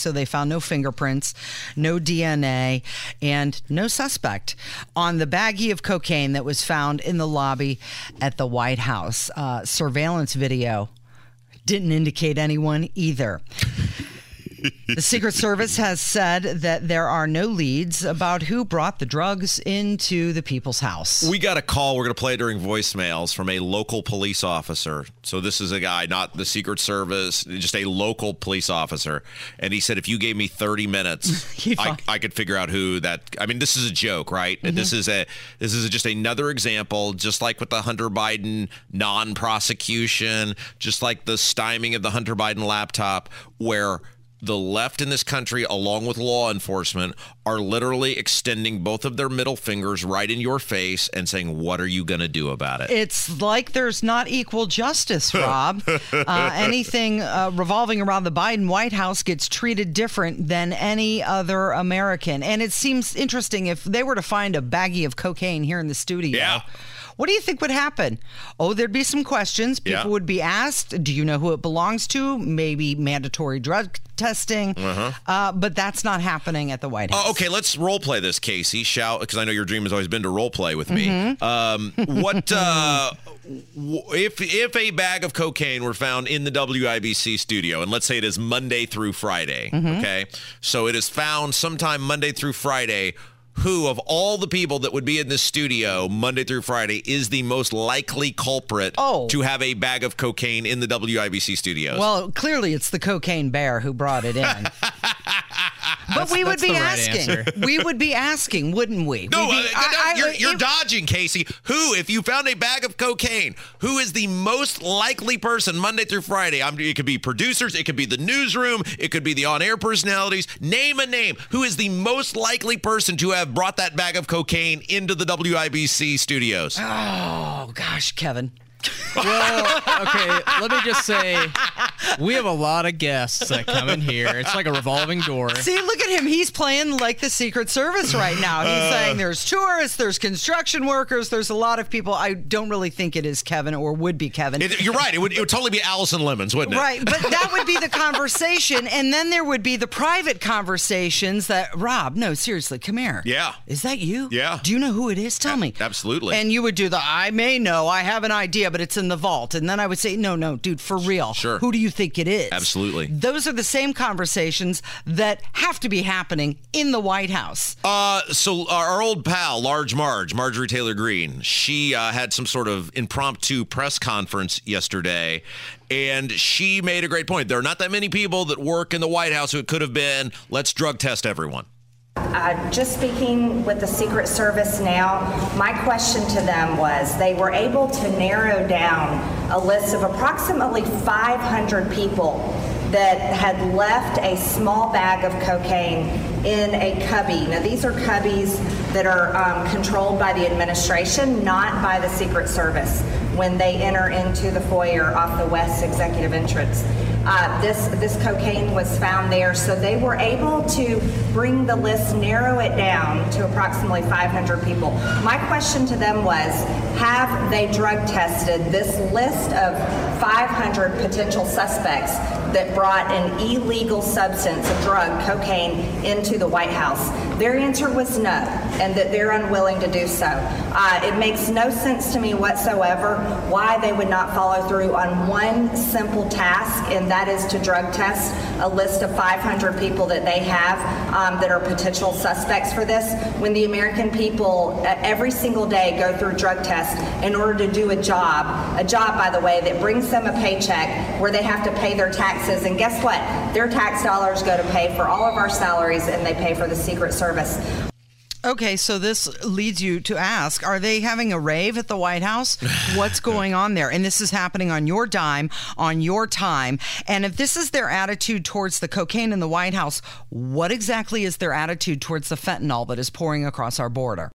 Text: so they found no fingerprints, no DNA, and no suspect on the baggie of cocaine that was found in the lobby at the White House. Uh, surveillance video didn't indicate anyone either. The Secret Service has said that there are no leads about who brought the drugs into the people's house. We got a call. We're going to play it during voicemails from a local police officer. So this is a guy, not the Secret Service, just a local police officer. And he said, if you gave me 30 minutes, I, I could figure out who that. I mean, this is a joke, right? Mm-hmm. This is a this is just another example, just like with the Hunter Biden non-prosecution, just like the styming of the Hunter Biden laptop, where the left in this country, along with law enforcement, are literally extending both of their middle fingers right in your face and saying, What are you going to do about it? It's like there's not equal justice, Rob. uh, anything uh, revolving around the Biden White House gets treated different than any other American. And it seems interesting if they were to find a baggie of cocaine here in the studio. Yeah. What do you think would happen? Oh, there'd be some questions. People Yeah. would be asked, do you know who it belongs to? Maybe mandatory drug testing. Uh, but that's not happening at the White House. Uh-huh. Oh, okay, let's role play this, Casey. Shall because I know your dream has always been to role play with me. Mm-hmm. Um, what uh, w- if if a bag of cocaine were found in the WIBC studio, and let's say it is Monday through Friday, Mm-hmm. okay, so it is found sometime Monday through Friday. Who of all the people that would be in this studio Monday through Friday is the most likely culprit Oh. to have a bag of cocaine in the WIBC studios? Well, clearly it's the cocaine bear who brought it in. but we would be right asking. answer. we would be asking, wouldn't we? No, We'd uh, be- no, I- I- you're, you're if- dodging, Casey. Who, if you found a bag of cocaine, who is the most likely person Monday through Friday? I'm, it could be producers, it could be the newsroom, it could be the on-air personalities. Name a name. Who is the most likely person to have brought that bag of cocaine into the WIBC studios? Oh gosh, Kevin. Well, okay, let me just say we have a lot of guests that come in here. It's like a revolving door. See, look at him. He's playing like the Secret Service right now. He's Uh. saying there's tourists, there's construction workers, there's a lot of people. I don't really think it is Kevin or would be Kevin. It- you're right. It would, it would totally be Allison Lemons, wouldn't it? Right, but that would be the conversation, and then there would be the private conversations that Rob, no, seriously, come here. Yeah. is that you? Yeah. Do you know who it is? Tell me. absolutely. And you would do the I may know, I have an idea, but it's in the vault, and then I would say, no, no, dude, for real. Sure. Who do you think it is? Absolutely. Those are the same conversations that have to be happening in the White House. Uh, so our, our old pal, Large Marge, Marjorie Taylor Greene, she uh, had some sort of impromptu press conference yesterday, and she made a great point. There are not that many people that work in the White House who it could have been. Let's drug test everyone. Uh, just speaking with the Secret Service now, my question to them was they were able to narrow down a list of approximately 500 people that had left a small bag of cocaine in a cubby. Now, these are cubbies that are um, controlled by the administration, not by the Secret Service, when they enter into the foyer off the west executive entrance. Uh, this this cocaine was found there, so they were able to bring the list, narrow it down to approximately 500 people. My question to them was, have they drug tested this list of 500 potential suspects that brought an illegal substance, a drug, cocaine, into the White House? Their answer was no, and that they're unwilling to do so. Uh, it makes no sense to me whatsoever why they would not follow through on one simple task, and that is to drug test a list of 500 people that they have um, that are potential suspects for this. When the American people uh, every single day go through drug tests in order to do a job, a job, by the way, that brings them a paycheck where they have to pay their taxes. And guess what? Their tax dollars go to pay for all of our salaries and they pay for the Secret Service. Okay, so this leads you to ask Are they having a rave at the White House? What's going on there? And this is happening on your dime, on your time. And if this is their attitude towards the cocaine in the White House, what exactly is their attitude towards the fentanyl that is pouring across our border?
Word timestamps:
so 0.00 0.12
they 0.12 0.24
found 0.24 0.50
no 0.50 0.60
fingerprints, 0.60 1.34
no 1.76 1.98
DNA, 1.98 2.82
and 3.20 3.60
no 3.68 3.88
suspect 3.88 4.56
on 4.96 5.18
the 5.18 5.26
baggie 5.26 5.70
of 5.70 5.82
cocaine 5.82 6.32
that 6.32 6.44
was 6.44 6.62
found 6.64 7.00
in 7.00 7.18
the 7.18 7.28
lobby 7.28 7.78
at 8.20 8.36
the 8.36 8.46
White 8.46 8.80
House. 8.80 9.30
Uh, 9.36 9.64
surveillance 9.64 10.34
video 10.34 10.88
didn't 11.66 11.92
indicate 11.92 12.38
anyone 12.38 12.88
either. 12.94 13.40
The 14.86 15.02
Secret 15.02 15.34
Service 15.34 15.76
has 15.76 16.00
said 16.00 16.42
that 16.42 16.88
there 16.88 17.08
are 17.08 17.26
no 17.26 17.46
leads 17.46 18.04
about 18.04 18.42
who 18.42 18.64
brought 18.64 18.98
the 18.98 19.06
drugs 19.06 19.58
into 19.60 20.32
the 20.32 20.42
people's 20.42 20.80
house. 20.80 21.22
We 21.22 21.38
got 21.38 21.56
a 21.56 21.62
call. 21.62 21.96
We're 21.96 22.04
going 22.04 22.14
to 22.14 22.20
play 22.20 22.34
it 22.34 22.38
during 22.38 22.60
voicemails 22.60 23.34
from 23.34 23.48
a 23.48 23.58
local 23.60 24.02
police 24.02 24.44
officer. 24.44 25.06
So 25.22 25.40
this 25.40 25.60
is 25.60 25.72
a 25.72 25.80
guy, 25.80 26.06
not 26.06 26.36
the 26.36 26.44
Secret 26.44 26.78
Service, 26.78 27.44
just 27.44 27.76
a 27.76 27.84
local 27.84 28.34
police 28.34 28.70
officer. 28.70 29.22
And 29.58 29.72
he 29.72 29.80
said, 29.80 29.98
if 29.98 30.08
you 30.08 30.18
gave 30.18 30.36
me 30.36 30.46
30 30.46 30.86
minutes, 30.86 31.68
I, 31.78 31.96
I 32.08 32.18
could 32.18 32.34
figure 32.34 32.56
out 32.56 32.70
who 32.70 33.00
that. 33.00 33.22
I 33.38 33.46
mean, 33.46 33.58
this 33.58 33.76
is 33.76 33.90
a 33.90 33.92
joke, 33.92 34.30
right? 34.30 34.60
Mm-hmm. 34.62 34.76
This 34.76 34.92
is 34.92 35.08
a 35.08 35.26
this 35.58 35.74
is 35.74 35.88
just 35.88 36.06
another 36.06 36.50
example, 36.50 37.12
just 37.12 37.42
like 37.42 37.60
with 37.60 37.70
the 37.70 37.82
Hunter 37.82 38.08
Biden 38.08 38.68
non-prosecution, 38.92 40.54
just 40.78 41.02
like 41.02 41.24
the 41.24 41.38
styming 41.38 41.94
of 41.94 42.02
the 42.02 42.10
Hunter 42.10 42.36
Biden 42.36 42.64
laptop, 42.64 43.28
where 43.58 44.00
the 44.42 44.56
left 44.56 45.00
in 45.00 45.08
this 45.10 45.22
country, 45.22 45.64
along 45.64 46.06
with 46.06 46.16
law 46.16 46.50
enforcement, 46.50 47.14
are 47.44 47.58
literally 47.58 48.16
extending 48.18 48.82
both 48.82 49.04
of 49.04 49.16
their 49.16 49.28
middle 49.28 49.56
fingers 49.56 50.04
right 50.04 50.30
in 50.30 50.40
your 50.40 50.58
face 50.58 51.08
and 51.08 51.28
saying, 51.28 51.58
What 51.58 51.80
are 51.80 51.86
you 51.86 52.04
going 52.04 52.20
to 52.20 52.28
do 52.28 52.50
about 52.50 52.80
it? 52.80 52.90
It's 52.90 53.40
like 53.40 53.72
there's 53.72 54.02
not 54.02 54.28
equal 54.28 54.66
justice, 54.66 55.34
Rob. 55.34 55.82
uh, 55.86 56.50
anything 56.54 57.20
uh, 57.20 57.50
revolving 57.54 58.00
around 58.00 58.24
the 58.24 58.32
Biden 58.32 58.68
White 58.68 58.92
House 58.92 59.22
gets 59.22 59.48
treated 59.48 59.92
different 59.92 60.48
than 60.48 60.72
any 60.72 61.22
other 61.22 61.72
American. 61.72 62.42
And 62.42 62.62
it 62.62 62.72
seems 62.72 63.14
interesting 63.14 63.66
if 63.66 63.84
they 63.84 64.02
were 64.02 64.14
to 64.14 64.22
find 64.22 64.56
a 64.56 64.62
baggie 64.62 65.06
of 65.06 65.16
cocaine 65.16 65.62
here 65.62 65.80
in 65.80 65.88
the 65.88 65.94
studio. 65.94 66.36
Yeah. 66.38 66.60
What 67.20 67.26
do 67.28 67.34
you 67.34 67.40
think 67.42 67.60
would 67.60 67.70
happen? 67.70 68.18
Oh, 68.58 68.72
there'd 68.72 68.92
be 68.92 69.02
some 69.04 69.24
questions. 69.24 69.78
People 69.78 70.00
Yeah. 70.04 70.06
would 70.06 70.24
be 70.24 70.40
asked, 70.40 71.04
do 71.04 71.12
you 71.12 71.22
know 71.22 71.38
who 71.38 71.52
it 71.52 71.60
belongs 71.60 72.06
to? 72.08 72.38
Maybe 72.38 72.94
mandatory 72.94 73.60
drug 73.60 73.98
testing. 74.16 74.74
Uh, 74.78 75.52
but 75.52 75.74
that's 75.76 76.02
not 76.02 76.22
happening 76.22 76.72
at 76.72 76.80
the 76.80 76.88
White 76.88 77.10
House. 77.10 77.18
Uh-huh. 77.20 77.28
Oh, 77.28 77.30
okay, 77.32 77.50
let's 77.50 77.76
role 77.76 78.00
play 78.00 78.20
this, 78.20 78.38
Casey. 78.38 78.82
Shall 78.84 79.18
because 79.18 79.36
I 79.36 79.44
know 79.44 79.52
your 79.52 79.66
dream 79.66 79.82
has 79.82 79.92
always 79.92 80.08
been 80.08 80.22
to 80.22 80.30
role 80.30 80.50
play 80.50 80.74
with 80.74 80.88
me. 80.88 81.08
Mm-hmm. 81.08 81.44
Um, 81.44 81.92
what 82.22 82.50
uh, 82.56 83.10
w- 83.74 84.02
if 84.14 84.40
if 84.40 84.74
a 84.74 84.90
bag 84.90 85.22
of 85.22 85.34
cocaine 85.34 85.84
were 85.84 85.92
found 85.94 86.26
in 86.26 86.44
the 86.44 86.50
WIBC 86.50 87.38
studio, 87.38 87.82
and 87.82 87.90
let's 87.90 88.06
say 88.06 88.16
it 88.16 88.24
is 88.24 88.38
Monday 88.38 88.86
through 88.86 89.12
Friday, 89.12 89.68
Mm-hmm. 89.70 89.98
okay, 89.98 90.24
so 90.62 90.86
it 90.86 90.94
is 90.96 91.08
found 91.10 91.54
sometime 91.54 92.00
Monday 92.00 92.32
through 92.32 92.54
Friday. 92.54 93.12
Who 93.58 93.88
of 93.88 93.98
all 94.06 94.38
the 94.38 94.46
people 94.48 94.78
that 94.80 94.92
would 94.94 95.04
be 95.04 95.18
in 95.18 95.28
this 95.28 95.42
studio 95.42 96.08
Monday 96.08 96.44
through 96.44 96.62
Friday 96.62 97.02
is 97.04 97.28
the 97.28 97.42
most 97.42 97.72
likely 97.74 98.32
culprit 98.32 98.94
Oh. 98.96 99.26
to 99.28 99.42
have 99.42 99.60
a 99.60 99.74
bag 99.74 100.02
of 100.02 100.16
cocaine 100.16 100.64
in 100.64 100.80
the 100.80 100.86
WIBC 100.86 101.58
studios? 101.58 101.98
Well, 101.98 102.30
clearly 102.30 102.72
it's 102.72 102.88
the 102.88 102.98
cocaine 102.98 103.50
bear 103.50 103.80
who 103.80 103.92
brought 103.92 104.24
it 104.24 104.36
in. 104.36 104.66
but 106.14 106.30
we 106.30 106.44
would 106.44 106.60
be 106.60 106.72
right 106.72 106.80
asking. 106.98 107.30
answer. 107.30 107.44
we 107.64 107.78
would 107.78 107.98
be 107.98 108.14
asking, 108.14 108.72
wouldn't 108.72 109.06
we? 109.06 109.28
No, 109.28 109.48
We'd 109.48 109.58
uh, 109.58 109.62
be- 109.62 109.68
no, 109.68 109.70
I- 109.76 110.12
I- 110.14 110.18
you're, 110.18 110.32
you're 110.34 110.52
if- 110.54 110.58
dodging, 110.58 111.06
Casey. 111.06 111.46
Who, 111.64 111.94
if 111.94 112.08
you 112.10 112.22
found 112.22 112.48
a 112.48 112.54
bag 112.54 112.84
of 112.84 112.96
cocaine, 112.96 113.54
who 113.80 113.98
is 113.98 114.12
the 114.12 114.26
most 114.26 114.82
likely 114.82 115.38
person 115.38 115.76
Monday 115.76 116.04
through 116.04 116.22
Friday? 116.22 116.62
I'm, 116.62 116.78
it 116.80 116.96
could 116.96 117.06
be 117.06 117.18
producers, 117.18 117.74
it 117.74 117.84
could 117.84 117.96
be 117.96 118.06
the 118.06 118.16
newsroom, 118.18 118.82
it 118.98 119.08
could 119.10 119.24
be 119.24 119.34
the 119.34 119.44
on-air 119.46 119.76
personalities. 119.76 120.46
Name 120.60 120.98
a 121.00 121.06
name. 121.06 121.36
Who 121.50 121.62
is 121.62 121.76
the 121.76 121.88
most 121.88 122.36
likely 122.36 122.76
person 122.76 123.16
to 123.18 123.30
have 123.30 123.54
brought 123.54 123.76
that 123.78 123.96
bag 123.96 124.16
of 124.16 124.26
cocaine 124.26 124.82
into 124.88 125.14
the 125.14 125.24
WIBC 125.24 126.18
studios? 126.18 126.76
Oh 126.80 127.70
gosh, 127.74 128.12
Kevin. 128.12 128.52
Well, 129.14 129.82
okay, 130.06 130.40
let 130.60 130.70
me 130.70 130.78
just 130.84 131.04
say 131.04 131.34
we 132.18 132.34
have 132.34 132.44
a 132.44 132.52
lot 132.52 132.86
of 132.86 132.98
guests 132.98 133.48
that 133.48 133.66
come 133.66 133.88
in 133.88 134.00
here. 134.00 134.28
It's 134.28 134.54
like 134.54 134.66
a 134.66 134.72
revolving 134.72 135.20
door. 135.20 135.54
See, 135.56 135.76
look 135.80 136.00
at 136.00 136.10
him. 136.10 136.26
He's 136.26 136.50
playing 136.50 136.96
like 136.98 137.20
the 137.20 137.30
Secret 137.30 137.68
Service 137.70 138.14
right 138.14 138.38
now. 138.40 138.60
He's 138.62 138.70
Uh. 138.70 138.90
saying 138.92 139.16
there's 139.16 139.44
tourists, 139.44 139.96
there's 139.96 140.18
construction 140.18 140.86
workers, 140.86 141.28
there's 141.28 141.50
a 141.50 141.54
lot 141.54 141.78
of 141.78 141.90
people. 141.90 142.14
I 142.14 142.34
don't 142.34 142.68
really 142.70 142.90
think 142.90 143.16
it 143.16 143.26
is 143.26 143.42
Kevin 143.42 143.74
or 143.74 143.92
would 143.92 144.18
be 144.18 144.30
Kevin. 144.30 144.62
It- 144.62 144.80
you're 144.80 144.94
right. 144.94 145.12
It 145.14 145.18
would, 145.20 145.32
it 145.32 145.40
would 145.40 145.48
totally 145.48 145.70
be 145.70 145.82
Allison 145.82 146.20
Lemons, 146.22 146.54
wouldn't 146.54 146.74
it? 146.76 146.78
Right, 146.78 147.04
but 147.04 147.20
that 147.20 147.50
would 147.52 147.66
be 147.66 147.76
the 147.78 147.88
conversation, 148.00 148.86
and 148.86 149.12
then 149.12 149.30
there 149.30 149.44
would 149.44 149.62
be 149.62 149.76
the 149.76 149.86
private 149.86 150.40
conversations 150.40 151.46
that 151.48 151.68
Rob, 151.76 152.16
no, 152.16 152.34
seriously, 152.34 152.78
come 152.78 152.96
here. 152.96 153.22
Yeah. 153.24 153.54
is 153.66 153.82
that 153.82 153.98
you? 153.98 154.28
Yeah. 154.30 154.58
Do 154.62 154.70
you 154.72 154.78
know 154.78 154.92
who 154.92 155.10
it 155.10 155.18
is? 155.18 155.38
Tell 155.38 155.56
me. 155.56 155.74
absolutely. 155.80 156.36
And 156.36 156.50
you 156.52 156.62
would 156.62 156.74
do 156.74 156.88
the 156.88 157.00
I 157.02 157.30
may 157.30 157.58
know, 157.58 157.86
I 157.88 158.00
have 158.02 158.24
an 158.24 158.32
idea, 158.32 158.70
but 158.70 158.80
it's 158.80 158.96
in 158.96 159.08
the 159.08 159.16
vault, 159.16 159.54
and 159.54 159.68
then 159.68 159.80
I 159.80 159.86
would 159.86 159.98
say, 159.98 160.16
no, 160.16 160.36
no, 160.36 160.56
dude, 160.56 160.80
for 160.80 160.96
real. 160.96 161.34
Sure. 161.34 161.58
Who 161.58 161.72
do 161.72 161.78
you 161.78 161.89
think 161.90 162.18
it 162.18 162.28
is? 162.28 162.48
Absolutely. 162.52 163.06
Those 163.06 163.46
are 163.46 163.52
the 163.52 163.64
same 163.64 163.92
conversations 163.92 164.82
that 165.06 165.42
have 165.52 165.80
to 165.80 165.88
be 165.88 166.02
happening 166.02 166.58
in 166.72 166.92
the 166.92 167.00
White 167.00 167.30
House. 167.30 167.76
Uh, 167.84 168.22
so 168.30 168.68
our, 168.68 168.86
our 168.86 169.02
old 169.02 169.24
pal, 169.24 169.60
Large 169.60 169.94
Marge, 169.94 170.34
Marjorie 170.34 170.66
Taylor 170.66 170.94
Greene, 170.94 171.40
she 171.40 171.94
uh, 171.94 172.12
had 172.12 172.32
some 172.32 172.46
sort 172.46 172.68
of 172.68 172.90
impromptu 172.94 173.64
press 173.64 173.98
conference 173.98 174.60
yesterday, 174.64 175.42
and 175.90 176.30
she 176.32 176.80
made 176.82 177.04
a 177.04 177.08
great 177.08 177.26
point. 177.26 177.48
There 177.48 177.58
are 177.58 177.62
not 177.62 177.78
that 177.80 177.90
many 177.90 178.08
people 178.08 178.46
that 178.46 178.58
work 178.58 178.94
in 178.94 179.00
the 179.00 179.08
White 179.08 179.32
House 179.32 179.52
who 179.52 179.58
it 179.58 179.66
could 179.66 179.82
have 179.82 179.92
been. 179.92 180.32
Let's 180.48 180.72
drug 180.72 180.98
test 180.98 181.26
everyone. 181.26 181.66
Uh, 182.16 182.70
just 182.70 182.94
speaking 182.94 183.64
with 183.64 183.80
the 183.80 183.86
Secret 183.86 184.26
Service 184.26 184.80
now, 184.80 185.20
my 185.56 185.72
question 185.84 186.26
to 186.28 186.40
them 186.46 186.76
was 186.76 187.16
they 187.18 187.34
were 187.34 187.52
able 187.52 187.88
to 187.88 188.10
narrow 188.18 188.66
down 188.66 189.18
a 189.50 189.58
list 189.58 189.94
of 189.94 190.02
approximately 190.02 190.82
500 190.82 191.92
people 191.92 192.38
that 192.90 193.18
had 193.20 193.74
left 193.74 194.18
a 194.22 194.36
small 194.36 194.92
bag 194.92 195.24
of 195.24 195.32
cocaine 195.42 196.08
in 196.44 196.74
a 196.74 197.06
cubby. 197.08 197.46
Now, 197.46 197.62
these 197.62 197.84
are 197.84 197.92
cubbies 197.92 198.56
that 198.92 199.06
are 199.06 199.36
um, 199.36 199.68
controlled 199.70 200.18
by 200.18 200.32
the 200.32 200.50
administration, 200.50 201.44
not 201.44 201.80
by 201.82 202.00
the 202.00 202.08
Secret 202.08 202.48
Service, 202.48 203.02
when 203.40 203.56
they 203.56 203.76
enter 203.76 204.10
into 204.10 204.50
the 204.50 204.60
foyer 204.60 205.14
off 205.16 205.38
the 205.38 205.46
west 205.46 205.82
executive 205.82 206.34
entrance. 206.34 206.84
Uh, 207.24 207.60
this 207.62 207.88
this 207.98 208.22
cocaine 208.22 208.70
was 208.72 208.98
found 208.98 209.32
there, 209.32 209.54
so 209.54 209.74
they 209.74 209.96
were 209.96 210.14
able 210.14 210.62
to 210.64 211.00
bring 211.32 211.64
the 211.64 211.76
list, 211.76 212.14
narrow 212.16 212.58
it 212.58 212.76
down 212.76 213.30
to 213.30 213.46
approximately 213.46 214.02
500 214.02 214.62
people. 214.62 214.90
My 215.22 215.38
question 215.48 215.86
to 215.86 215.96
them 215.96 216.22
was, 216.22 216.52
have 216.98 217.50
they 217.50 217.70
drug 217.72 218.06
tested 218.06 218.60
this 218.72 218.98
list 219.12 219.52
of 219.52 219.78
500 220.20 220.98
potential 221.00 221.46
suspects 221.46 222.12
that 222.52 222.74
brought 222.74 223.10
an 223.10 223.38
illegal 223.40 224.02
substance, 224.02 224.68
a 224.68 224.82
drug, 224.82 225.26
cocaine, 225.26 225.78
into 226.04 226.36
the 226.36 226.48
White 226.48 226.70
House? 226.70 227.08
Their 227.38 227.56
answer 227.56 227.90
was 227.90 228.18
no, 228.18 228.30
and 228.30 228.94
that 228.94 229.12
they're 229.12 229.30
unwilling 229.30 229.78
to 229.80 229.90
do 229.90 230.06
so. 230.06 230.26
Uh, 230.26 231.00
it 231.04 231.18
makes 231.18 231.48
no 231.48 231.70
sense 231.70 232.12
to 232.12 232.20
me 232.20 232.34
whatsoever 232.34 233.16
why 233.50 233.78
they 233.80 233.92
would 233.92 234.08
not 234.08 234.34
follow 234.34 234.66
through 234.68 234.94
on 234.94 235.28
one 235.28 235.76
simple 235.76 236.28
task, 236.28 236.84
and 236.90 237.10
that 237.10 237.28
is 237.28 237.46
to 237.46 237.58
drug 237.58 237.92
test 237.92 238.34
a 238.60 238.68
list 238.68 239.02
of 239.02 239.14
500 239.16 239.78
people 239.78 240.06
that 240.06 240.24
they 240.24 240.40
have 240.40 240.78
um, 241.14 241.40
that 241.40 241.50
are 241.50 241.60
potential 241.60 242.12
suspects 242.12 242.72
for 242.72 242.84
this. 242.84 243.14
When 243.40 243.52
the 243.52 243.64
American 243.64 244.10
people 244.10 244.80
uh, 244.84 244.96
every 244.98 245.30
single 245.30 245.66
day 245.66 245.98
go 245.98 246.16
through 246.16 246.36
drug 246.36 246.62
tests 246.62 247.00
in 247.24 247.34
order 247.34 247.66
to 247.66 247.72
do 247.72 247.90
a 247.90 248.02
job, 248.02 248.78
a 248.78 248.84
job, 248.84 249.16
by 249.16 249.30
the 249.30 249.40
way, 249.40 249.60
that 249.62 249.80
brings 249.80 250.10
them 250.10 250.26
a 250.26 250.32
paycheck 250.32 251.20
where 251.20 251.30
they 251.30 251.42
have 251.42 251.64
to 251.64 251.72
pay 251.80 251.94
their 251.96 252.12
taxes. 252.12 252.64
And 252.64 252.78
guess 252.78 253.02
what? 253.02 253.20
Their 253.54 253.68
tax 253.68 254.02
dollars 254.02 254.42
go 254.42 254.56
to 254.56 254.64
pay 254.70 254.94
for 254.96 255.08
all 255.08 255.24
of 255.24 255.34
our 255.34 255.50
salaries 255.50 256.08
and 256.08 256.24
they 256.24 256.34
pay 256.34 256.54
for 256.54 256.66
the 256.66 256.76
Secret 256.76 257.12
Service. 257.12 257.89
Okay, 258.42 258.76
so 258.76 258.98
this 258.98 259.28
leads 259.44 259.82
you 259.82 260.00
to 260.00 260.16
ask 260.16 260.66
Are 260.66 260.80
they 260.80 261.00
having 261.00 261.30
a 261.30 261.38
rave 261.38 261.76
at 261.76 261.88
the 261.88 261.96
White 261.96 262.22
House? 262.22 262.56
What's 262.94 263.20
going 263.20 263.52
on 263.52 263.74
there? 263.74 263.90
And 263.90 264.02
this 264.02 264.22
is 264.22 264.30
happening 264.30 264.70
on 264.70 264.86
your 264.86 265.06
dime, 265.06 265.50
on 265.76 266.00
your 266.00 266.26
time. 266.26 266.78
And 267.06 267.26
if 267.26 267.36
this 267.36 267.54
is 267.54 267.70
their 267.70 267.90
attitude 267.90 268.46
towards 268.46 268.80
the 268.80 268.88
cocaine 268.88 269.34
in 269.34 269.40
the 269.40 269.48
White 269.48 269.74
House, 269.74 270.00
what 270.30 270.72
exactly 270.72 271.24
is 271.24 271.36
their 271.36 271.52
attitude 271.52 272.00
towards 272.00 272.30
the 272.30 272.36
fentanyl 272.36 272.88
that 272.88 272.98
is 272.98 273.10
pouring 273.10 273.44
across 273.44 273.78
our 273.78 273.90
border? 273.90 274.28